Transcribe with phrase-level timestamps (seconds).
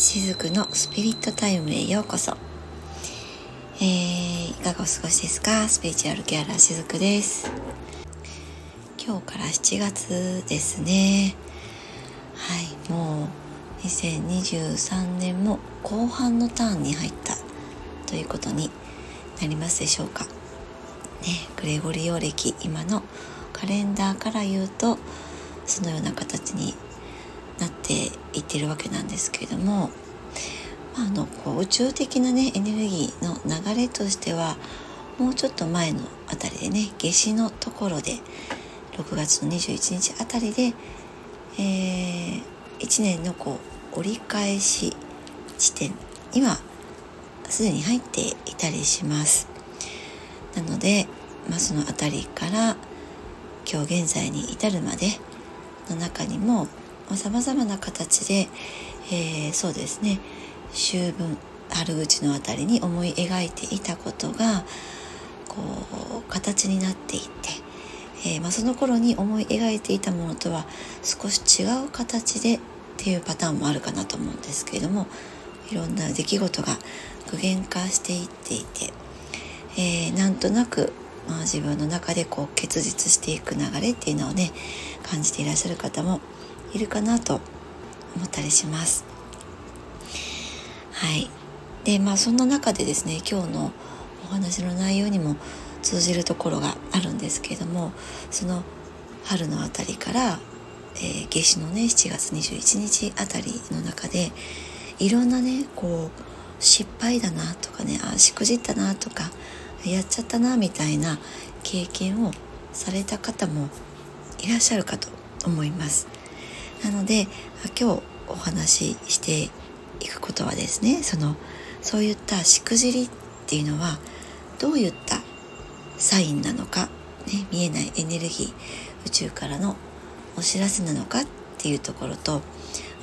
[0.00, 2.34] しずくのスピリットタイムへようこそ、
[3.76, 5.68] えー、いかがお過ごしですか？
[5.68, 7.50] スピリチュアルケアラーしずくです。
[8.98, 11.34] 今日から7月ですね。
[12.34, 13.28] はいも
[13.84, 17.34] う2023年も後半のターンに入った
[18.06, 18.70] ということに
[19.42, 20.24] なりますでしょうか。
[20.24, 20.28] ね
[21.56, 23.02] グレゴリオ歴今の
[23.52, 24.96] カレンダーから言うと
[25.66, 26.74] そのような形に
[27.60, 27.92] なって
[28.32, 29.90] いってるわけなんですけれども、
[30.94, 34.56] まあ、あのこう宇宙的なねエネルギーの流れとしては
[35.18, 38.18] もうちょっと前のあたりでね夏至のところで
[38.96, 40.72] 6月の21日あたりで、
[41.58, 42.42] えー、
[42.78, 43.58] 1年のこ
[43.94, 44.96] う折り返し
[45.58, 45.92] 地点
[46.32, 46.58] には
[47.48, 49.48] すでに入っていたりします。
[50.54, 51.06] なので、
[51.48, 52.76] まあ、その辺りから
[53.70, 55.08] 今日現在に至るまで
[55.88, 56.68] の中にも
[57.16, 58.48] さまざ、まな形で、
[59.12, 60.20] えー、そうですね。
[60.72, 61.36] 秋分
[61.70, 64.64] 春口のあたりに思い描いていたことが
[65.48, 67.28] こう形になっていって、
[68.26, 70.66] えー、まあ、その頃に思い描いていたものとは
[71.02, 72.60] 少し違う形でっ
[72.96, 75.06] ていうパターンもあるかなと思うんですけれども
[75.70, 76.76] いろんな出来事が
[77.30, 78.92] 具現化していっていて、
[79.78, 80.92] えー、なんとなく、
[81.28, 84.50] まあ、自分の中でこう結実していく流れっていうのをね
[85.02, 86.20] 感じていらっしゃる方も
[86.72, 87.40] いるかなと
[88.16, 89.04] 思ったりします。
[90.92, 91.30] はい。
[91.84, 93.72] で、まあそんな中でですね、今日の
[94.24, 95.36] お話の内容にも
[95.82, 97.92] 通じるところがあるんですけれども、
[98.30, 98.62] その
[99.24, 100.38] 春のあたりから、
[100.96, 104.32] えー、夏至のね、7月21日あたりの中で、
[104.98, 109.30] いろんなね、こう、失敗だなとかね、あ、しくじったなとか、
[109.84, 111.18] やっちゃったなみたいな
[111.62, 112.32] 経験を
[112.72, 113.68] された方も
[114.42, 115.08] いらっしゃるかと
[115.46, 116.19] 思います。
[116.84, 117.26] なので
[117.78, 119.50] 今日お話しして
[120.00, 121.36] いくことはですねその
[121.82, 123.08] そういったしくじりっ
[123.46, 123.98] ていうのは
[124.58, 125.16] どういった
[125.96, 126.86] サインなのか、
[127.26, 128.52] ね、見えないエネルギー
[129.06, 129.76] 宇宙からの
[130.36, 131.26] お知らせなのかっ
[131.58, 132.42] ていうところと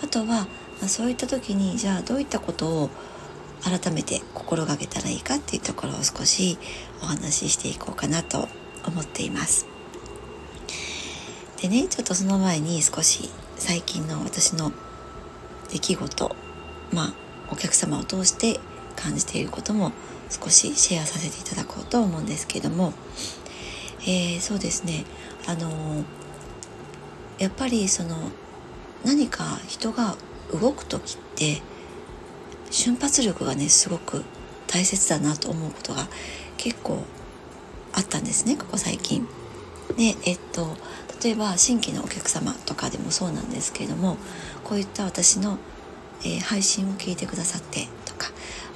[0.03, 0.47] あとは、
[0.81, 2.89] ま、そういった時にじゃあどういったことを
[3.63, 6.57] 改めて心がけたらいいかっていうところを少し
[7.01, 8.47] お話ししていこうかなと
[8.85, 9.67] 思っています。
[11.61, 14.71] でねちょっとその前に少し最近の私の
[15.69, 16.35] 出来事
[16.93, 17.13] まあ
[17.51, 18.59] お客様を通して
[18.95, 19.91] 感じていることも
[20.29, 22.93] 少しシェアさせていただこうと思うんですけども、
[24.01, 25.05] えー、そうですね
[25.47, 26.03] あのー、
[27.39, 28.15] やっぱりその
[29.05, 30.15] 何か人が
[30.51, 31.61] 動く時って
[32.69, 34.23] 瞬発力がねすごく
[34.67, 36.07] 大切だなと思うことが
[36.57, 37.03] 結構
[37.93, 39.27] あったんですねここ最近。
[39.97, 40.75] でえっと
[41.23, 44.17] 例えば新規のお客様とかでもそうなんですけれども
[44.63, 45.57] こういった私の、
[46.21, 48.29] えー、配信を聞いてくださってとか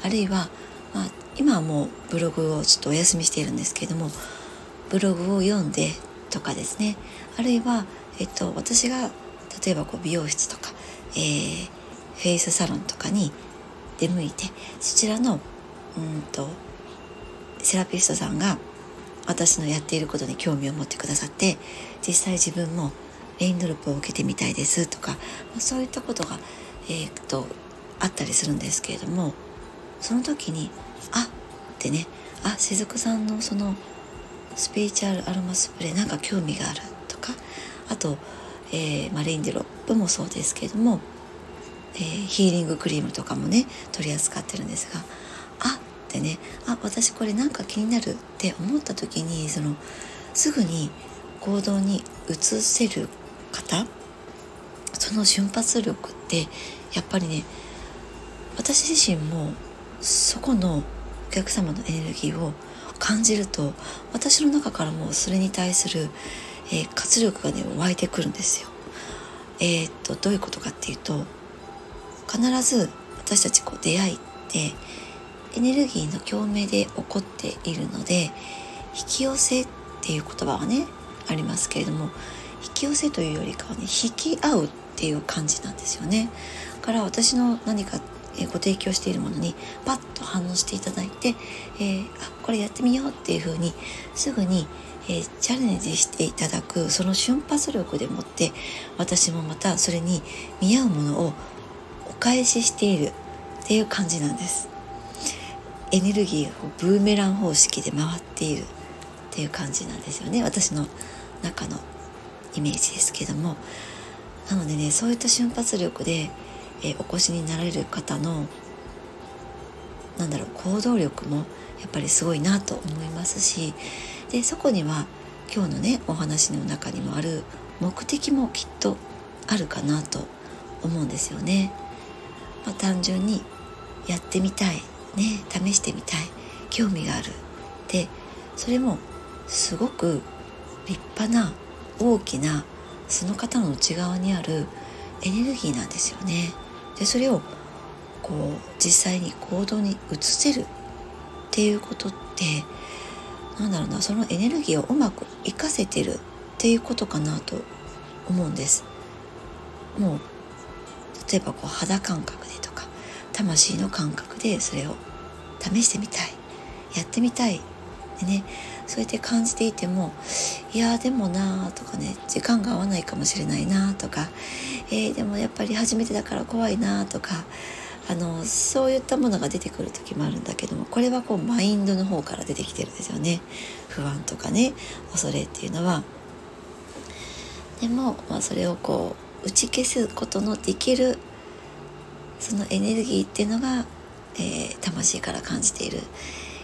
[0.04, 0.50] あるいは、
[0.94, 1.08] まあ、
[1.38, 4.10] 今はもうブログをちょっとお休みしているんですけれども
[4.90, 5.90] ブログを読んで
[6.30, 6.96] とかですね。
[7.38, 7.86] あるいは、
[8.20, 9.10] えっと、私が
[9.66, 10.72] 例えばこう美容室とか、
[11.12, 11.66] えー、
[12.16, 13.32] フェイスサロンとかに
[14.00, 14.46] 出向いて
[14.80, 15.40] そちらの
[15.98, 16.48] うんと
[17.60, 18.58] セラピストさんが
[19.32, 21.58] 私のやっていることに興味を持ってくださって
[22.06, 22.92] 実際自分も
[23.40, 25.16] レインドロップを受けてみたいですとか
[25.58, 26.38] そういったことが、
[26.90, 27.48] えー、っと
[28.02, 29.34] あったりするんですけれども
[30.02, 30.70] その時に
[31.14, 31.28] あっ
[31.80, 32.08] てね
[32.44, 33.76] あ雫さんのその
[34.56, 37.32] スピリチュアルアロマスプレーなんか興味があるとか
[37.88, 38.18] あと、
[38.74, 41.00] えーまあ、レインドロップもそうですけれども、
[41.96, 45.00] えー、ヒーリングクリームとかもね取り扱ってるんですが
[45.60, 45.80] あ
[46.12, 49.76] ってねあ私これなんか気になるって思った時にその
[50.34, 50.92] すぐに
[51.40, 53.08] 行動に移せる
[53.52, 53.86] 方
[54.94, 56.42] その瞬発力って
[56.94, 57.44] やっぱりね
[58.58, 59.54] 私自身も
[60.02, 60.84] そこのお
[61.32, 62.52] 客様のエネルギーを
[63.00, 63.74] 感じると
[64.14, 66.10] 私の中からもそれに対する、
[66.68, 68.70] えー、活力がね湧いてくるんですよ。
[69.60, 71.24] えー、っとどういうことかっていうと
[72.28, 74.20] 必ず私たちこう出会いっ
[74.50, 74.74] て
[75.56, 78.32] エネルギーの共鳴で起こっているので
[78.98, 79.68] 引き寄せっ
[80.02, 80.86] ていう言葉はね
[81.28, 82.10] ありますけれども
[82.64, 86.30] 引き寄せというよりかはね引き合うっていう感じなんですよね。
[86.82, 88.00] だから私の何か
[88.48, 89.56] ご提供しているものに
[89.86, 91.36] パッと反応していただいて、
[91.80, 93.74] えー、あこれやってみようっていうふうに
[94.16, 94.68] すぐに、
[95.10, 98.52] えー、チャレンジしていただくその瞬発力でもって
[98.98, 100.22] 私もまたそれに
[100.62, 101.34] 見合うものを
[102.10, 103.12] お返ししている
[103.64, 104.71] っていう感じなんです。
[105.92, 108.66] エネルギーがブーメラン方式で回っているっ
[109.32, 110.44] ていう感じなんですよね。
[110.44, 110.88] 私の
[111.44, 111.78] 中の
[112.56, 113.56] イメージですけども。
[114.50, 116.30] なのでねそういった瞬発力で、
[116.84, 118.46] えお越しになられる方の
[120.18, 121.44] なんだろう行動力もや
[121.88, 123.74] っぱりすごいなと思いますし。
[124.32, 125.06] でそこには
[125.54, 127.44] 今日のねお話の中にもある
[127.82, 128.96] 目的もきっと
[129.48, 130.26] あるかなと
[130.84, 131.74] 思うんですよね。
[132.66, 133.42] まあ、単純に
[134.08, 134.82] やってみたい。
[135.16, 136.20] ね試してみたい
[136.70, 137.32] 興味がある
[137.88, 138.08] で
[138.56, 138.98] それも
[139.48, 140.22] すごく
[140.88, 141.54] 立派な
[142.00, 142.64] 大きな
[143.08, 144.66] その方の内側にある
[145.24, 146.54] エネルギーなんですよね。
[146.98, 147.42] でそれを
[148.24, 150.66] こう実際に行動に移せるっ
[151.52, 152.64] ていうことって
[153.60, 156.18] なんだろうなそのエネルギーをうまく活かせてるっ
[156.58, 157.58] ていうことかなと
[158.30, 158.84] 思うんです。
[159.98, 160.20] もう
[161.32, 162.71] 例えばこう肌感覚でと
[163.42, 164.96] 魂の感覚でそれを
[165.60, 166.30] 試してみたい。
[166.96, 167.60] やってみたい。
[168.20, 168.44] でね
[168.86, 170.12] そうやって感じていても
[170.74, 174.28] いやでもなとかね時間が合わないかもしれないなとか、
[174.90, 177.46] えー、でもやっぱり初めてだから怖いなとか
[178.10, 183.42] あのそういったものが出てくる時もあるんだけどもこれはこうマインドの方から出てきてるんですよね。
[183.90, 184.74] 不安とかね
[185.12, 186.04] 恐れっていうのは。
[187.80, 191.18] でも、まあ、それをこう打ち消すことのできる
[192.42, 193.86] そのエネルギーっていうのが、
[194.36, 196.00] えー、魂から感じている。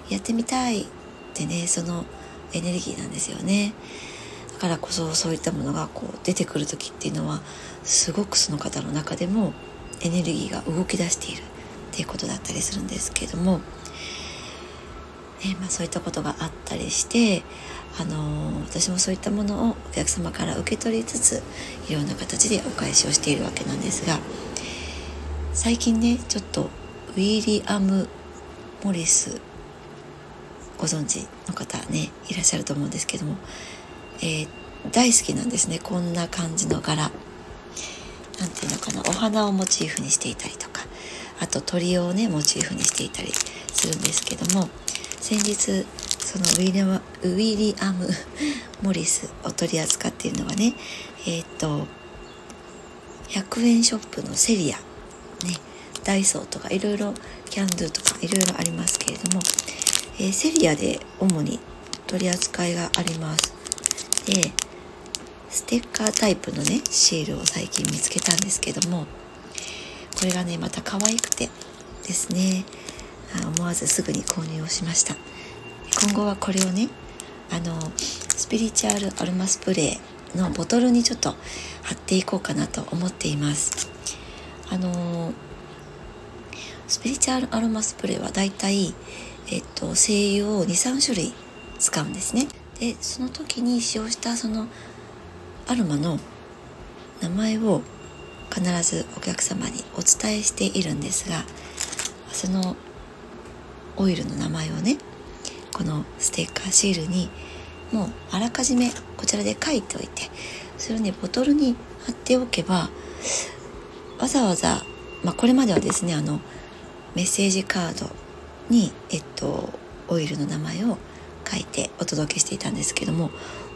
[0.10, 0.86] やってみたいっ
[1.34, 2.06] てねその
[2.54, 3.74] エネルギーなんですよね。
[4.54, 7.42] だからこそそういったものがこう出てくる時っていうのは
[7.84, 9.54] すごくその方の中でも
[10.02, 11.44] エネルギーが動き出している。
[11.88, 13.64] っていうことだったりするんですけども、ね
[15.60, 17.42] まあ、そういったことがあったりして
[18.00, 21.42] あの、私もそういったものをお客様から受け取りつつ
[21.90, 24.20] いろんな形でお返しをしているわけなんですが
[25.57, 28.07] 最近ねちょっとウィリアム・
[28.83, 29.42] モリス
[30.77, 33.36] ご存知の方ねいらっしゃると思うんですけども、
[34.19, 34.48] えー、
[34.92, 37.09] 大好きなんですねこんな感じの柄。
[38.39, 40.83] なんていうのかなお花をモチーフにしていたりとか
[41.42, 43.31] あと鳥をねモチーフにしていたり
[43.74, 44.69] するんですけども
[45.19, 45.88] 先日
[46.19, 48.07] そのウィリアムウィリアム・
[48.83, 50.75] モリスを取り扱っているのはね
[51.25, 51.88] えっ、と
[53.30, 54.87] 100円ショップのセリア
[55.45, 55.56] ね
[56.04, 57.13] ダイソーとかいろいろ
[57.50, 59.42] キャンドゥとかいろいろありますけれども
[60.19, 61.60] えー、セリアで主に
[62.07, 63.54] 取り扱いがあります。
[64.25, 64.51] で
[65.50, 69.06] ステッカータイプのねシールを最近見つけたんですけども
[70.19, 71.50] これがねまた可愛くて
[72.06, 72.66] ですね
[73.56, 75.16] 思わずすぐに購入をしました。
[76.01, 76.90] 今後はこれをね
[77.51, 81.36] あのスピリチュアルアロマスプレーのボトルにちょっと
[81.83, 83.90] 貼っていこうかなと思っています。
[84.69, 85.34] あの
[86.88, 88.94] スピリチュアルアロマスプレーはだいたい
[89.50, 91.34] えっと、精油を23種類
[91.80, 92.48] 使うんですね。
[92.80, 94.68] でその時に使用したその
[95.68, 96.19] アロマの
[97.22, 97.81] 名前を
[98.54, 101.44] 必ずお客様にお伝えしているんですが
[102.31, 102.75] その
[103.96, 104.98] オイルの名前をね
[105.74, 107.30] このステッカーシールに
[107.92, 110.30] もうあらかじめこちらで書いておいて
[110.78, 111.75] それをねボトルに
[112.06, 112.90] 貼っておけば
[114.19, 114.84] わざわざ、
[115.24, 116.40] まあ、これまではですねあの
[117.16, 118.10] メッセージカード
[118.69, 119.69] に、えっと、
[120.08, 120.98] オイルの名前を
[121.50, 123.31] 書いてお届けしていたんですけども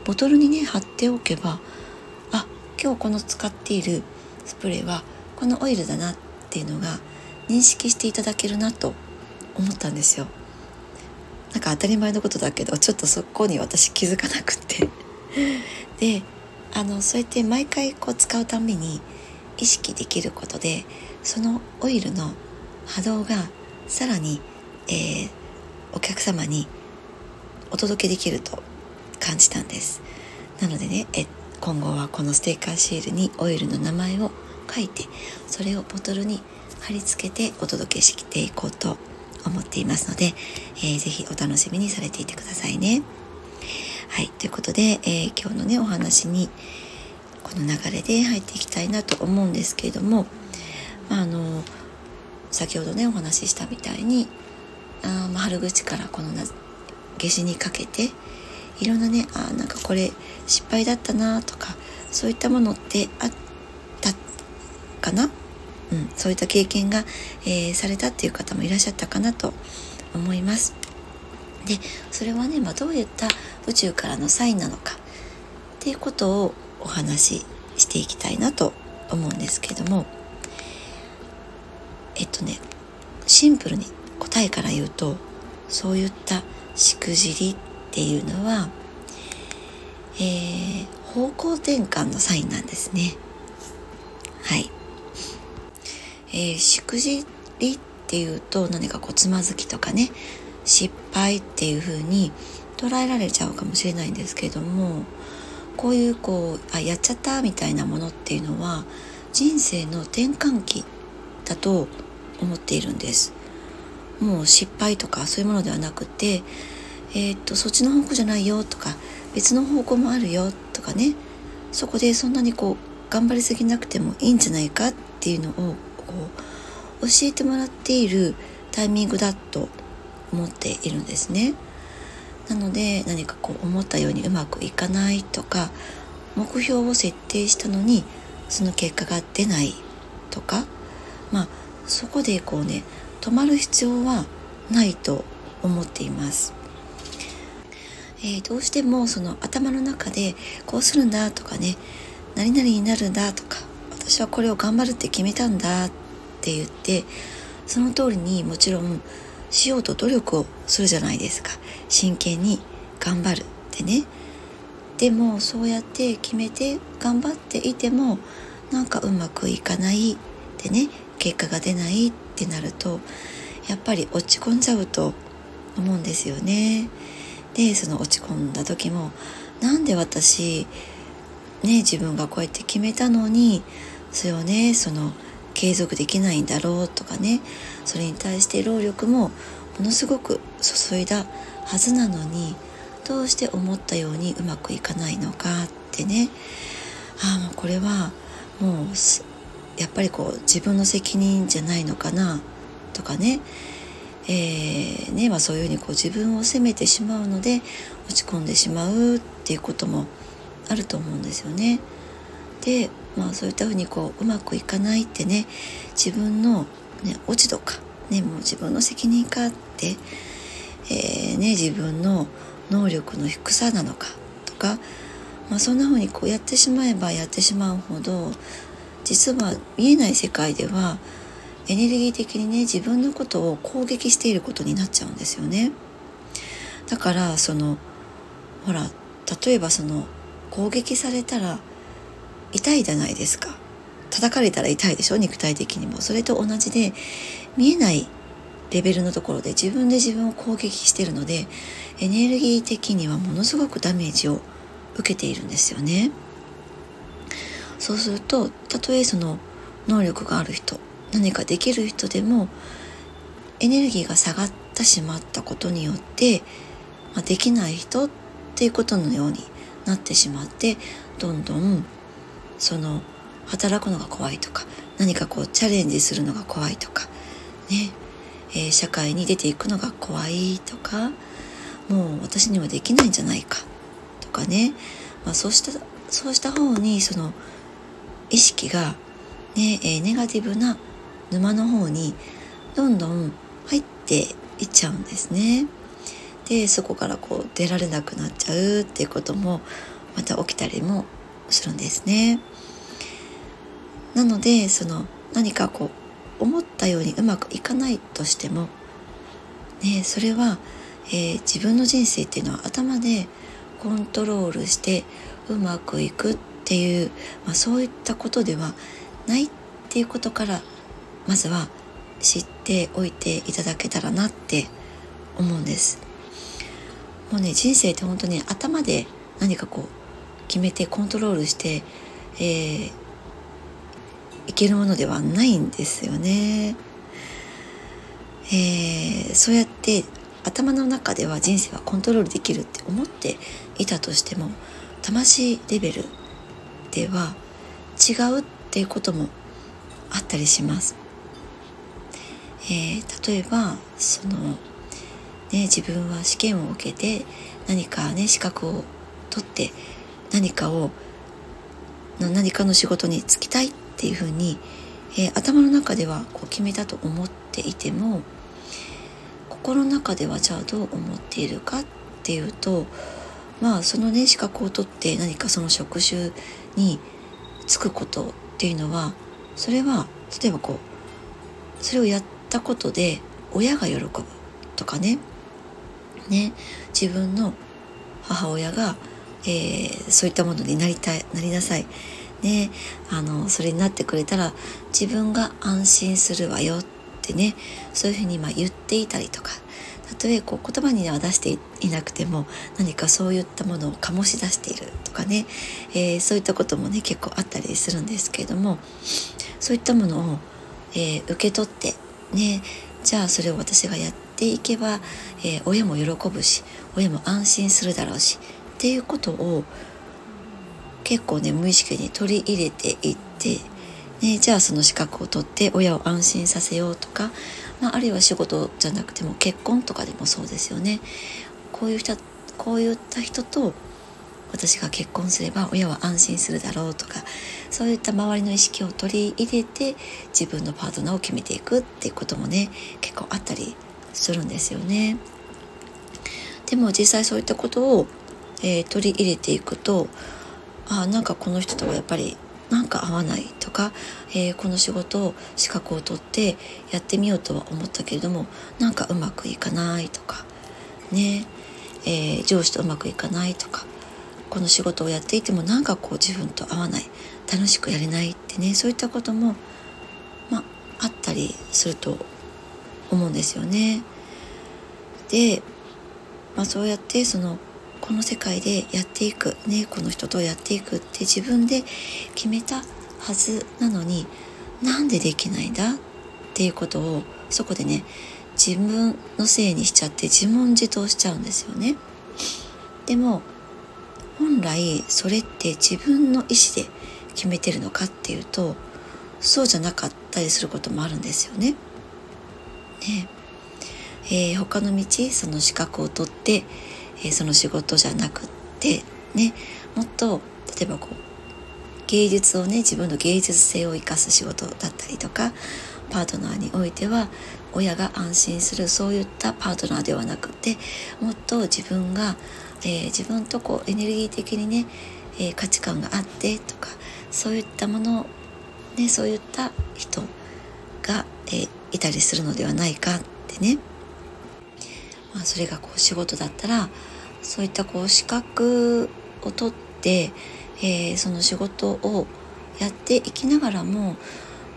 [0.06, 1.60] ボトルにね貼っておけば
[2.32, 2.46] あ
[2.82, 4.04] 今日この使っている
[4.46, 5.04] スプレーは
[5.36, 6.16] このオイルだなっ
[6.50, 7.00] ていうのが
[7.48, 8.94] 認識していただけるなと
[9.56, 10.28] 思ったんですよ。
[11.54, 14.88] なんか当たり前のことだけどちょっとそこに私気づかなくって
[16.00, 16.24] で
[16.74, 19.02] あのそうやって毎回こう使うために
[19.62, 20.84] 意識できることで
[21.24, 22.32] そのオイルの
[22.88, 23.36] 波動が
[23.88, 24.42] さらに
[24.88, 25.30] えー、
[25.94, 26.68] お客様に
[27.72, 28.62] お届けできると
[29.20, 30.02] 感じたんです
[30.62, 31.26] なのでねえ
[31.62, 34.32] 今後はこのステッカーシールにオイルの名前を
[34.70, 35.04] 書いて
[35.48, 36.42] それをボトルに
[36.82, 38.98] 貼り付けてお届けしていこうと
[39.46, 40.34] 思っていますので、
[40.78, 43.02] えー、ぜひお楽しみにされていてくださいね。
[44.10, 46.50] はい、ということで、えー、今日のねお話に
[47.54, 50.26] この流れで入っていきたいなと思うんですけれども、
[51.10, 51.64] まあ、あの
[52.50, 54.28] 先ほどねお話ししたみたいに
[55.04, 56.54] あまあ、春口からこの夏
[57.20, 58.10] 至にかけて
[58.80, 60.12] いろんなねあなんかこれ
[60.48, 61.76] 失敗だったなとか
[62.12, 63.32] そういったものってあっ
[64.02, 64.12] た
[65.02, 67.04] かな、うん、そういった経験が、
[67.46, 69.54] えー、されたっていう方もいらっしゃったかなと
[70.14, 70.76] 思います。
[71.66, 71.78] で
[72.12, 73.28] それはね、まあ、どういった
[73.68, 74.98] 宇宙からのサインなのかっ
[75.80, 77.46] ていうことをお話し
[77.78, 78.74] していきたいなと
[79.10, 80.06] 思うんですけども
[82.16, 82.60] えっとね
[83.28, 83.86] シンプルに
[84.20, 85.16] 答えから言うと
[85.68, 86.44] そういった
[86.76, 87.56] しくじりっ
[87.92, 88.70] ていうのは、
[90.16, 93.16] えー、方向転換のサインなんですね。
[94.44, 94.70] はい。
[96.34, 97.26] えー、しくじ
[97.60, 100.10] りっていうと何かこうつまずきとかね
[100.66, 102.32] 失敗っていう風に
[102.78, 105.04] 捉えられちゃうかもしれないんですけども
[105.82, 108.84] こういうこうあやっちゃったみたいなものっていうのは
[109.34, 110.86] 人生の転換期
[111.44, 111.88] だと
[112.40, 113.34] 思っているんです
[114.20, 116.44] もう失敗とかそういうものではなくて
[117.16, 118.92] えー、っとそっちの方向じゃないよとか
[119.34, 121.16] 別の方向もあるよとかね
[121.72, 125.54] そこでそんなにこう頑張りすぎなくてもいいんじゃないかっていうのを
[125.98, 126.14] こ
[127.02, 128.36] う教えてもらっている
[128.72, 129.68] タイミングだと
[130.32, 131.56] 思っているんですね。
[132.52, 135.72] なので何かこう思ったようにうまくいかないとか
[136.36, 138.04] 目標を設定したのに
[138.50, 139.74] その結果が出ない
[140.32, 140.66] とか
[141.32, 141.48] まあ
[141.88, 142.84] そこでこうね
[143.22, 144.26] 止まる必要は
[144.70, 145.24] ないと
[145.64, 146.54] 思っています。
[148.24, 151.76] えー、どうしてもその頭の中でこうするんだとかね
[152.36, 153.58] 何々になるんだとか
[153.98, 155.92] 私はこれを頑張るって決めたんだっ
[156.42, 157.04] て言って
[157.66, 159.02] その通りにもちろん
[159.52, 161.52] しようと努力をするじゃないですか。
[161.90, 162.60] 真剣に
[163.00, 164.06] 頑張るってね。
[164.98, 168.18] でもそうやって決めて頑張っていても
[168.72, 170.18] なんかうまくいかない
[170.64, 170.90] でね。
[171.20, 173.00] 結果が出ないってなると
[173.70, 175.14] やっぱり落ち込んじゃうと
[175.78, 176.90] 思うんですよね。
[177.54, 179.12] でその落ち込んだ時も
[179.62, 180.66] なんで私
[181.64, 183.62] ね自分がこうやって決めたのに
[184.12, 185.12] それをねその
[185.62, 187.40] 継続できないんだろうとかね。
[187.86, 189.32] それに対して労力もも
[189.86, 191.24] のすごく注いだ
[191.66, 192.56] はずなのに
[193.08, 196.30] どうして思ったようにうまくいかないのかってね。
[197.24, 198.12] ああもうこれは
[198.60, 198.86] もう
[199.80, 202.42] やっぱりこう自分の責任じゃないのかな
[202.94, 203.40] とかね。
[204.28, 207.62] えー、ねまあ、そういうふうにこう自分を責めてしまうので
[208.08, 210.06] 落ち込んでしまうっていうことも
[210.70, 211.80] あると思うんですよね。
[212.62, 215.46] で、まあ、そういったふうにこううまくいかないってね
[215.92, 216.66] 自分の、
[217.04, 217.76] ね、落ち度か、
[218.10, 219.98] ね、もう自分の責任かって、
[220.90, 222.28] えー、ね、自分の
[222.70, 224.08] 能力の低さなのか
[224.46, 224.78] とか、
[225.50, 228.32] まあ、そんなふうにこうやってしまえばやってしまうほど
[229.04, 230.98] 実は見えない世界では
[231.68, 235.72] エネルギー的にね自分のことを攻撃していることになっちゃうんですよね。
[236.88, 237.78] だからその
[238.66, 238.88] ほら
[239.46, 240.06] 例えばその
[240.50, 241.60] 攻撃されたら
[242.52, 243.56] 痛いじゃないですか。
[244.10, 245.18] 叩かれたら痛いでしょ？
[245.18, 246.02] 肉体的にも。
[246.02, 246.94] それと同じで
[247.58, 248.08] 見えない
[248.72, 251.48] レベルのところで自分で自分を攻撃してるので
[252.00, 254.42] エネルギー的にはものすごくダメージを
[254.96, 256.12] 受けているんですよね。
[257.80, 259.38] そうするとたとえその
[259.88, 260.80] 能力がある人
[261.14, 262.48] 何かできる人でも
[263.60, 266.42] エネルギーが下がってしまったことによって、
[267.14, 268.10] まあ、できない人っ
[268.56, 269.40] ていうことのように
[269.86, 270.78] なってしまって
[271.20, 271.84] どんどん
[272.62, 273.02] その
[273.48, 274.66] 働くのが怖いとか
[275.00, 277.06] 何かこうチャレンジするのが怖いとか
[277.72, 277.90] ね、
[278.52, 281.10] えー、社会に出ていくのが怖いとか
[281.90, 283.58] もう私にはできないんじゃないか
[284.22, 284.74] とかね、
[285.26, 285.72] まあ、そうした
[286.10, 287.34] そうした方にその
[288.30, 288.96] 意識が
[289.56, 290.78] ね、えー、ネガティブな
[291.32, 292.14] 沼の方に
[292.76, 293.34] どんどん
[293.66, 294.20] 入って
[294.60, 295.66] いっちゃうんですね。
[296.48, 299.62] でそこからこう出られなくなっちゃうっていうことも
[300.16, 301.06] また起きたりも
[301.52, 302.40] するんですね。
[304.16, 305.92] なのでその何かこ
[306.40, 308.68] う思ったようにうまくいかないとしても、
[309.84, 310.58] ね、それは、
[311.08, 313.28] えー、自分の人生っていうのは頭で
[313.82, 315.04] コントロールして
[315.50, 317.12] うまくいくっていう、
[317.46, 318.74] まあ、そういったことでは
[319.28, 319.50] ないっ
[319.90, 320.62] ていうことから
[321.28, 321.68] まずは
[322.20, 324.68] 知っておいていただけたらなって
[325.38, 326.00] 思うんです
[327.32, 329.08] もうね人生って本当に頭で
[329.40, 330.01] 何かこう
[330.52, 331.82] 決めてコントロールして、
[332.36, 332.92] えー、
[334.48, 336.76] いけるものではないんですよね、
[338.48, 340.04] えー、そうやって
[340.44, 343.38] 頭の中では人生はコントロールできるって思って
[343.78, 344.50] いたとしても
[345.02, 346.04] 魂レベル
[346.92, 347.34] では
[347.98, 349.30] 違うっていうことも
[350.10, 350.98] あったりします。
[352.66, 354.58] えー、例えばその、ね、
[355.74, 357.26] 自分は試験を受けて
[357.70, 358.84] 何かね資格を
[359.32, 359.72] 取って
[360.32, 360.92] 何かを
[362.20, 364.58] 何かの仕事に就きたいっていうふうに、
[365.18, 368.22] えー、頭の中ではこう決めたと思っていても
[369.50, 371.86] 心の中ではじゃあどう思っているかっ
[372.24, 372.86] ていうと
[373.62, 376.32] まあそのね資格を取って何かその職種
[376.76, 377.00] に
[377.68, 379.14] 就くことっていうのは
[379.56, 380.08] それは
[380.42, 383.22] 例えばこうそれをやってったことで
[383.54, 384.10] 親が喜ぶ
[384.76, 385.18] とかね。
[386.28, 386.52] ね。
[386.94, 387.54] 自分の
[388.24, 388.98] 母親が、
[389.44, 391.86] えー、そういったものになりたいなりなさい。
[392.42, 392.72] ね
[393.12, 394.52] あのそれになってくれたら
[394.88, 396.86] 自分が安心するわよっ
[397.22, 397.56] てね
[397.94, 399.52] そういうふうにま言っていたりとか
[400.12, 402.46] たとえこう言葉には出していなくても
[402.78, 405.46] 何かそういったものを醸し出しているとかね、
[405.94, 408.78] えー、そういったこともね結構あったりするんですけれども
[409.60, 410.40] そういったものを、
[410.94, 411.94] えー、受け取って
[412.34, 412.62] ね
[413.04, 415.00] じゃあそれを私がやっていけば、
[415.40, 416.64] えー、親も喜ぶし
[416.96, 418.38] 親も安心するだろうし
[418.82, 419.64] っていうことを
[421.04, 423.60] 結構ね無意識に取り入れていって、
[424.26, 427.30] ね、じゃあその資格を取って親を安心させようとか、
[427.80, 431.00] まあ、あるいは仕事じゃなくても結婚とかでもそうですよね。
[431.72, 432.18] こういう人
[432.58, 433.76] こういった人と
[434.52, 437.22] 私が結婚すれば親は安心するだろうとか
[437.70, 439.96] そういった周りの意識を取り入れて
[440.30, 443.76] 自分のパートナーを決めていくっていうこともね結構あったり
[444.12, 445.18] するんですよね。
[446.72, 448.08] でも実際そういったことを、
[448.64, 450.08] えー、取り入れていくと
[450.88, 452.38] あなんかこの人とはやっぱり
[452.70, 453.92] なんか合わないとか、
[454.30, 456.56] えー、この仕事を資格を取って
[456.92, 458.46] やってみようとは思ったけれども
[458.80, 460.46] なんかうまくいかないとか
[461.12, 461.46] ね、
[462.06, 463.86] えー、上司とうまくいかないとか
[464.50, 467.04] この仕事をやっていてもなんかこう自分と合わない
[467.52, 469.56] 楽しくやれないってねそういったことも、
[470.50, 470.64] まあ、
[471.00, 472.18] あったりすると
[473.12, 474.02] 思うんですよね。
[475.30, 475.62] で、
[476.56, 477.58] まあ、そうやってその
[478.02, 481.84] この世界でやっていくねこの人とやっていくって自分で
[482.36, 484.26] 決めたはずなのに
[484.82, 485.94] なんでできないんだ？
[485.94, 485.96] っ
[486.54, 488.04] ていうことをそこでね
[488.54, 491.96] 自分のせいにしちゃって自問自答しちゃうんですよね。
[493.06, 493.42] でも
[494.38, 496.90] 本来それって自分の意思で
[497.36, 498.76] 決めてるのかっていうと
[499.40, 501.76] そうじゃなかったりすることもあるんですよね。
[503.08, 503.28] ね
[504.26, 506.64] えー、他の道その資格を取って、
[507.22, 508.48] えー、その仕事じゃなくっ
[508.80, 509.54] てね
[509.96, 510.42] もっと
[510.80, 511.16] 例えばこう
[512.08, 515.54] 芸術をね自分の芸術性を生かす仕事だったりとか
[516.10, 517.30] パートナーにおいては
[517.74, 520.78] 親が安心するそういったパートナーではなくて
[521.22, 522.36] もっと自分が
[522.84, 524.86] えー、自分とこうエネルギー的にね、
[525.36, 526.90] えー、価値観があってとか
[527.30, 528.26] そういったもの、
[528.98, 530.22] ね、そういった人
[531.02, 533.78] が、えー、いたりするのではないかってね、
[535.34, 536.90] まあ、それがこう仕事だったら
[537.42, 539.10] そういったこう資格
[539.44, 540.32] を取って、
[540.84, 542.28] えその仕事を
[542.80, 544.16] やっていきながらも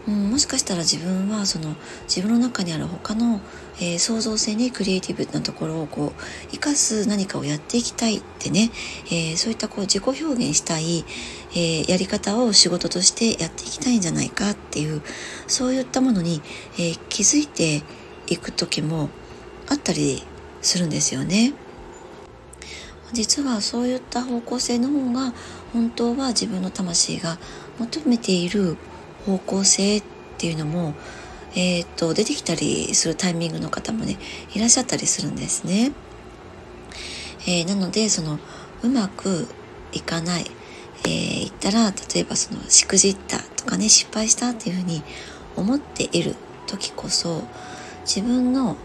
[0.07, 1.74] うん、もしかしたら自分はその
[2.09, 3.40] 自分の中にある他の、
[3.77, 8.70] えー、創造性にクリエイティブなところをこう生かす何かをやっていきたいってね、
[9.07, 11.05] えー、そういったこう自己表現したい、
[11.53, 15.00] えー、やり方を仕事としてやっていきたいんじゃないかっていう
[15.46, 16.42] そういったものに、
[16.79, 17.83] え気づいて
[18.27, 19.09] いく時も
[19.68, 20.22] あったり
[20.61, 21.55] するんですよね。
[23.12, 25.33] 実はそういった方向性の方が
[25.73, 27.38] 本当は自分の魂が
[27.79, 28.77] 求めている
[29.27, 30.03] 方向性っ
[30.38, 30.95] ていうのも、
[31.55, 34.17] えー、っと出てきたりするタイミングの方もね
[34.55, 35.93] いらっしゃったりするんですね。
[37.47, 38.38] えー、なのでその
[38.83, 39.47] うまく
[39.93, 40.47] いかない、
[41.05, 45.03] えー、言ったら例えばそのしくじったとかね失敗したっていうふうに
[45.57, 46.37] 思っている
[46.67, 47.43] 時こそ
[48.07, 48.77] 自分の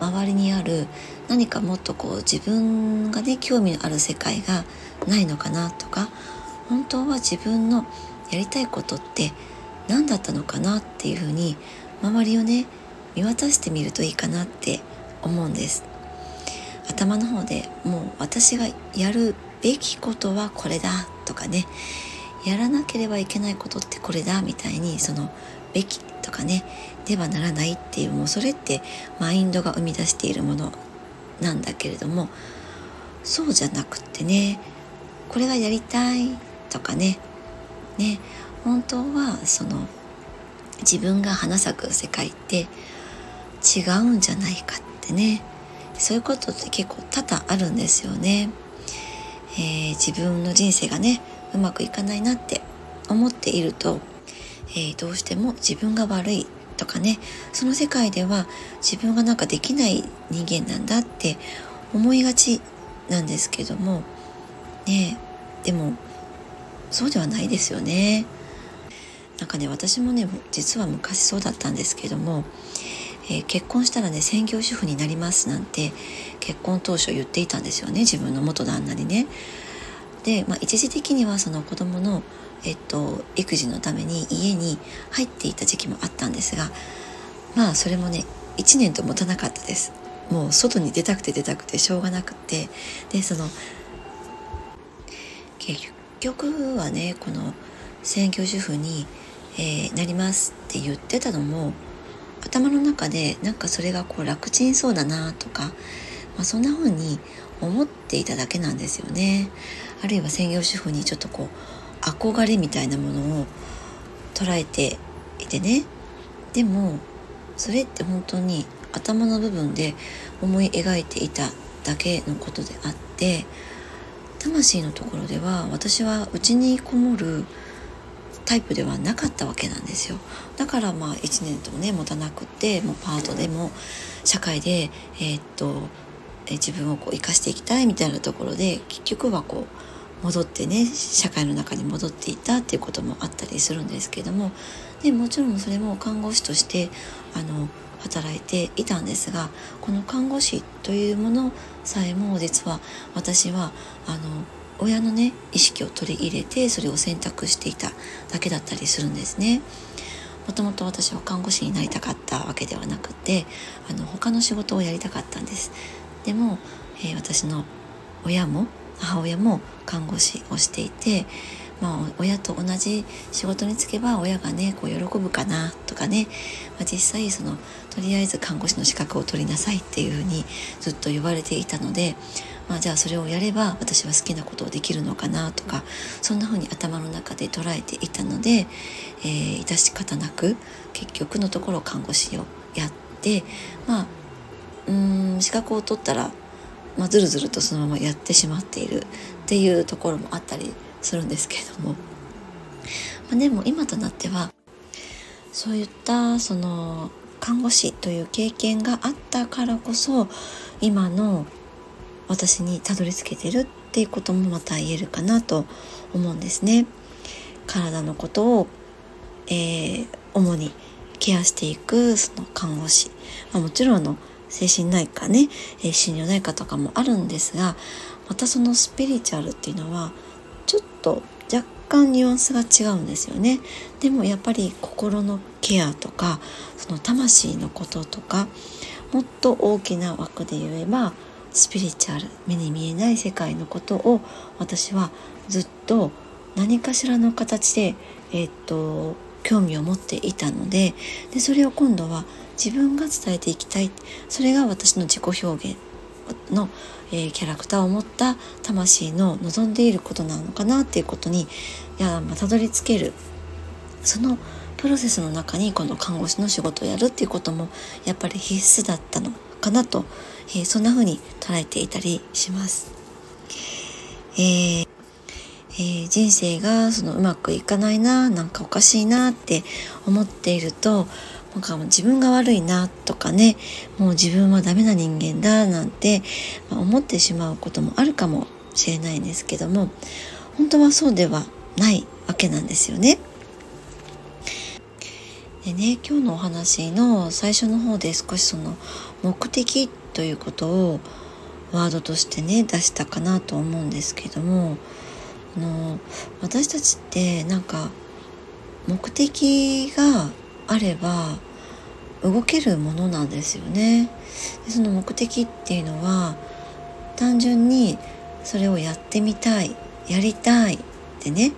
[0.00, 0.86] 周りにある
[1.28, 4.64] 何かもっとこう自分がね興味のある世界が
[5.06, 6.08] ないのかなとか
[6.68, 7.86] 本当は自分の
[8.30, 9.32] やりたいことって
[9.88, 11.56] 何だったのかなっていうふうに
[12.02, 12.66] 周りをね
[13.14, 14.80] 見渡してみるといいかなって
[15.22, 15.84] 思うんです。
[16.88, 20.90] 頭の方でもう私がやるべきことはこれだ
[21.24, 21.66] とかね
[22.44, 25.30] やらなければいけないことってこれだみたいにその
[25.72, 26.62] べきとかね
[27.06, 28.82] ではならないっていうもうそれって
[29.18, 30.72] マインドが生み出しているもの
[31.40, 32.28] なんだけれども
[33.22, 34.60] そうじゃなくってね
[35.28, 36.30] これがやりたい
[36.70, 37.18] とかね
[37.98, 38.18] ね
[38.64, 39.86] 本当はその
[40.80, 42.66] 自分が花咲く世界って
[43.76, 45.42] 違うんじゃないかってね。
[45.98, 48.50] そういうことって結構多々あるんですよね、
[49.56, 51.20] えー、自分の人生がね
[51.54, 52.60] うまくいかないなって
[53.08, 54.00] 思っていると、
[54.70, 57.18] えー、どうしても自分が悪いとかね
[57.52, 58.46] その世界では
[58.82, 61.36] 自分がなんかできない人間なんだって
[61.92, 62.60] 思いがち
[63.08, 64.02] なんですけども
[64.86, 65.18] ね
[65.62, 65.94] でも
[66.90, 68.24] そうではないですよね。
[69.38, 72.44] なんかね私もね実は昔そうだったんですけども、
[73.28, 75.92] えー、結婚したらね専業主婦になりますなんて
[76.38, 79.26] 結婚当初言っていたんですよね自分の元旦那にね。
[80.22, 82.22] で、まあ、一時的にはその子供の
[82.64, 84.78] えっと、育児のために家に
[85.10, 86.70] 入っていた時期もあったんですが
[87.56, 88.24] まあそれもね
[88.56, 89.92] 1年と持たなかったです
[90.30, 92.68] もう外に出たくて出たくてしょうがなくて
[93.10, 93.48] でその
[95.58, 97.52] 結局はねこの
[98.02, 99.06] 専業主婦に、
[99.58, 101.72] えー、なりますって言ってたのも
[102.42, 105.72] 頭の中でなんかそれがこう楽ちんそうだなとか、ま
[106.40, 107.18] あ、そんな風に
[107.60, 109.48] 思っていただけなんですよね。
[110.02, 111.48] あるいは専業主婦にちょっとこう
[112.04, 113.46] 憧れみたいなものを
[114.34, 114.98] 捉えて
[115.38, 115.84] いてね。
[116.52, 116.98] でも
[117.56, 119.94] それって本当に頭の部分で
[120.40, 121.50] 思い描いていた
[121.84, 123.44] だけのことであって
[124.38, 127.44] 魂のところでは私は家にこもる
[128.44, 130.18] タイプではなかったわけなんですよ。
[130.56, 133.70] だからまあ1年ともね持たなくてもうパートでも
[134.24, 135.82] 社会でえー、っと
[136.50, 139.93] 自分をこう生かしていきたいみたいなところで結局はこう
[140.24, 144.50] 戻ってね社会の中に戻っていたっていうこともあったりするんですけども
[145.02, 146.88] でもちろんそれも看護師として
[147.34, 147.68] あの
[148.00, 149.50] 働いていたんですが
[149.82, 151.52] この看護師というもの
[151.84, 152.80] さえも実は
[153.14, 153.70] 私は
[154.06, 154.44] あの
[154.78, 157.90] 親のね意識を取り入れてそれを選択していた
[158.32, 159.60] だけだったりするんですね。
[160.46, 163.46] もともと私は看護師になりたかったわけではなくて
[163.88, 165.72] あの他の仕事をやりたかったんです
[166.24, 166.58] でも、
[166.98, 167.64] えー、私の
[168.26, 168.66] 親も
[168.98, 171.26] 母親も看護師をしていて
[171.80, 176.26] まあ、親と同じ仕事に就けば親がねこう喜ぶかなとかね、
[176.78, 177.56] まあ、実際その
[177.90, 180.44] とりあえず看護師の資格を取りなさいっていうふうに
[180.80, 182.16] ずっと言われていたので、
[182.68, 185.82] まあ、じゃあそれをやれば私は好きなことをできるのかなとか
[186.22, 188.66] そんなふうに頭の中で捉えていたので、
[189.20, 190.56] えー、致し方なく
[190.92, 193.42] 結局のところ看護師をやって
[193.86, 194.06] まあ
[194.86, 196.30] うん資格を取ったら
[196.96, 199.02] まあ、ずるずるとそのままやってしまっているっ
[199.46, 201.96] ていうところもあったりするんですけれども、ま
[203.32, 204.52] あ、でも今となっては
[205.52, 210.28] そういったその看護師という経験があったからこそ
[210.80, 211.46] 今の
[212.26, 215.66] 私にたどり着けてるっていうこともまた言えるかなと
[216.14, 216.86] 思うんですね。
[217.66, 218.66] 体のことを、
[219.46, 220.72] えー、主に
[221.18, 223.10] ケアしていくその看護師、
[223.52, 224.16] まあ、もちろんの
[224.54, 225.48] 精神内科ね、
[225.82, 227.74] え、心療内科とかもあるんですが
[228.28, 230.12] またそのスピリチュアルっていうのは
[230.66, 233.60] ちょっと若干ニュアンスが違うんですよね。
[234.00, 236.38] でもやっぱり心のケアとか
[236.76, 238.46] その魂のこととか
[239.12, 241.12] もっと大きな枠で言えば
[241.50, 244.20] スピリチュアル目に見えない世界のことを
[244.58, 245.10] 私は
[245.48, 246.10] ずっと
[246.54, 247.94] 何かしらの形で、
[248.32, 250.94] えー、っと興味を持っていたので
[251.32, 252.24] でそれを今度は
[252.62, 253.90] 自分が伝えていきたい
[254.28, 255.76] それが私の自己表現
[256.50, 256.68] の、
[257.12, 261.46] えー、キャラクターを持った魂の望んでいることなのかなっていうことにい
[261.98, 263.12] や、まあ、たどり着ける
[264.02, 264.38] その
[264.76, 267.68] プロセスの中にこの看護師の仕事をやるっていうことも
[268.04, 270.04] やっぱり必須だったのかなと、
[270.48, 272.92] えー、そんな風に捉えていたりします。
[274.36, 274.88] えー
[275.76, 279.64] えー、人生がそのうまくいかないななんかおかしいなって
[280.06, 281.08] 思っていると
[281.54, 283.56] なんか自分が悪いなとかね
[283.98, 286.22] もう自分はダメな人間だなんて
[286.70, 289.88] 思ってしまうこともあるかもしれないんですけども
[290.56, 291.44] 本当はそうでは
[291.76, 293.18] ないわけなんですよね。
[295.64, 298.76] でね今日のお話の最初の方で少しその
[299.22, 301.00] 目的ということを
[301.72, 304.76] ワードとしてね出したかなと思うんですけども
[305.56, 305.98] あの
[306.42, 307.88] 私たちってなんか
[308.86, 310.30] 目的が
[310.66, 311.38] あれば
[312.22, 314.08] 動けるものなんですよね。
[314.64, 316.36] でその目的っていうのは
[317.16, 317.98] 単純に
[318.42, 319.76] それをやってみたい
[320.08, 320.78] やりたいっ
[321.20, 321.52] てね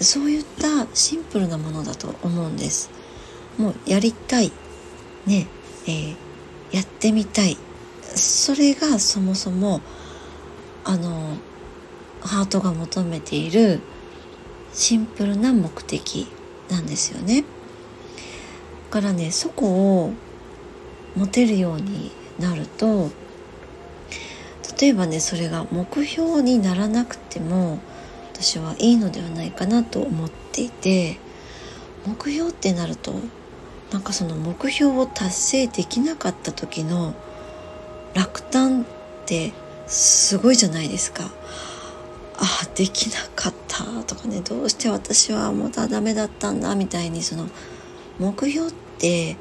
[0.00, 2.90] そういったシンプルなものだと思うんです。
[3.58, 4.52] もうやりたい
[5.26, 5.46] ね
[5.86, 6.16] えー、
[6.72, 7.56] やってみたい。
[8.16, 9.80] それがそもそも
[10.84, 11.36] あの
[12.20, 13.80] ハートが求めている
[14.72, 16.28] シンプルな目的
[16.70, 17.44] なんですよね。
[18.94, 20.12] からねそこを
[21.16, 23.10] 持てるようになると
[24.80, 27.80] 例えばねそれが目標にならなくても
[28.32, 31.18] 私はいいのではないかなと思っていて
[32.06, 33.14] 目標ってなると
[33.90, 37.14] なんかその目標を達成できなかった時の
[38.14, 38.84] 落胆っ
[39.26, 39.52] て
[39.88, 41.32] すごいじゃないですか。
[42.36, 47.48] あできなかったとかねどうして私はまたダメだったんだみたいにその
[48.18, 48.72] 目標っ
[49.04, 49.36] て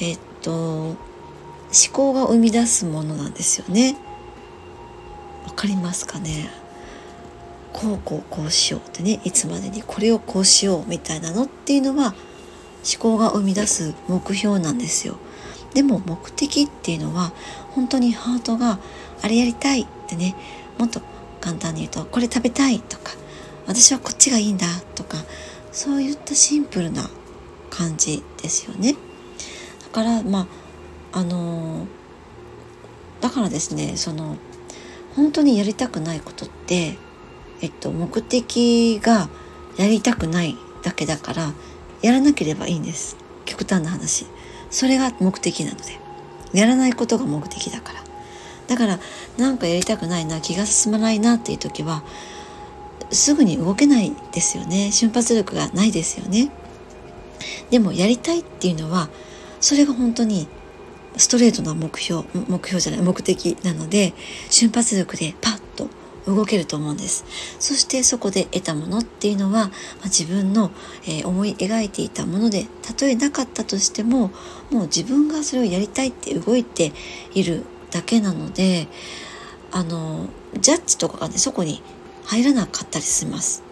[0.00, 0.52] えっと
[0.90, 0.96] 思
[1.92, 3.96] 考が生み出すものなんですよね。
[5.46, 6.50] わかりますかね？
[7.72, 12.14] こうこうこうしようってねいつまでにこれをこうしようみたいなのっていうのは
[12.84, 15.18] 思考が生み出す目標なんですよ。
[15.74, 17.32] でも目的っていうのは
[17.72, 18.78] 本当にハートが
[19.22, 20.34] あれやりたいってね
[20.78, 21.00] もっと
[21.40, 23.12] 簡単に言うとこれ食べたいとか
[23.66, 25.18] 私はこっちがいいんだとか
[25.72, 27.10] そういったシンプルな
[27.76, 28.94] 感じですよね。
[28.94, 28.98] だ
[29.92, 30.46] からま
[31.12, 31.86] ああの、
[33.20, 34.36] だからですねその
[35.14, 36.96] 本当にやりたくないことって、
[37.62, 39.28] えっと、目的が
[39.78, 41.52] やりたくないだけだから
[42.02, 43.16] やらなければいいんです。
[43.44, 44.26] 極端な話。
[44.70, 46.06] それが目的なので。
[46.52, 48.00] やらないことが目的だから。
[48.66, 48.98] だから
[49.38, 52.02] なんかやりたくないな気が進まないなっていう時は
[53.10, 54.90] すぐに動けないですよね。
[54.90, 56.50] 瞬発力がないですよね。
[57.70, 59.08] でもやりたいっていうのは
[59.60, 60.48] それが本当に
[61.16, 64.12] ストレートな目標目標じゃない目的なので
[64.50, 65.88] 瞬発力でパッと
[66.26, 67.24] 動けると思うんです。
[67.58, 69.70] そしてそこで得たものっていうのは、まあ、
[70.04, 70.72] 自分の、
[71.04, 74.30] えー、思い描いていたものでたとえなかったとしても
[74.70, 76.92] もう自分がそれをやりたいって動いて
[77.34, 78.88] いるだけなので
[79.70, 80.28] あの
[80.60, 81.82] ジャッジとかがねそこに
[82.24, 83.62] 入らなかったりします。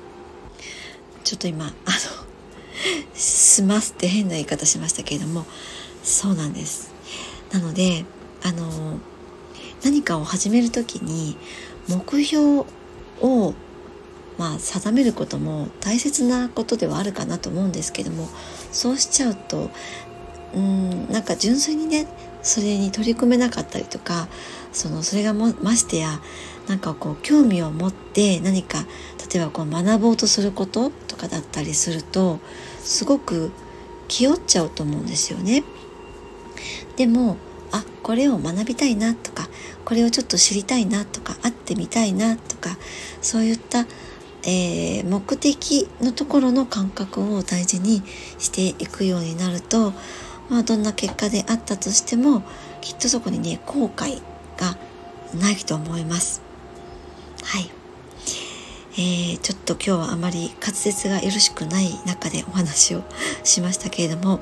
[1.24, 1.74] ちょっと今あの
[3.14, 5.46] 「します」って変な言い方しましたけれども。
[6.04, 6.92] そうなんです。
[7.50, 8.04] なので
[8.42, 8.98] あの
[9.82, 11.36] 何かを始める時に
[11.88, 12.66] 目標
[13.20, 13.54] を
[14.36, 18.28] まあ定めることも大切なことではあるかなと思うんですけども
[18.70, 19.70] そうしちゃうと
[20.54, 22.06] うんなんか純粋にね
[22.42, 24.28] それに取り組めなかったりとか
[24.72, 26.20] そのそれがましてや
[26.68, 28.86] なんかこう興味を持って何か
[29.32, 32.40] 例えばこう学ぼうとすることとかだったりすると
[32.80, 33.52] すごく
[34.08, 35.62] 気負っちゃうと思うんですよね。
[36.96, 37.36] でも
[37.72, 39.48] あこれを学びたいなとか
[39.84, 42.76] これをちょっと知りたいなとか会ってみたいなとか
[43.22, 43.86] そういった、
[44.42, 48.02] えー、目的のところの感覚を大事に
[48.38, 49.92] していくようになると、
[50.50, 52.42] まあ、どんな結果であったとしても
[52.80, 54.20] きっとそこにね後悔
[54.56, 54.76] が
[55.40, 56.42] ないと思います。
[57.42, 57.70] はい、
[58.96, 63.02] えー、ちょっと今日はあまり滑舌がよろしくない中でお話を
[63.42, 64.40] しましたけれども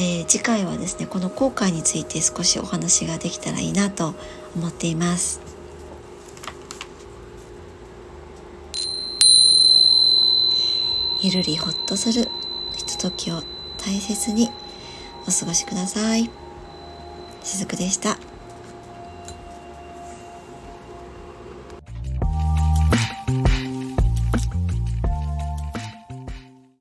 [0.00, 4.14] えー、次回はですねこの後悔について少しお話ができたらいいなと
[4.54, 5.40] 思っています
[11.20, 12.28] ゆるりほっとする
[12.76, 13.42] ひとときを
[13.84, 14.48] 大切に
[15.26, 16.30] お過ごしください
[17.42, 18.27] しずくでした。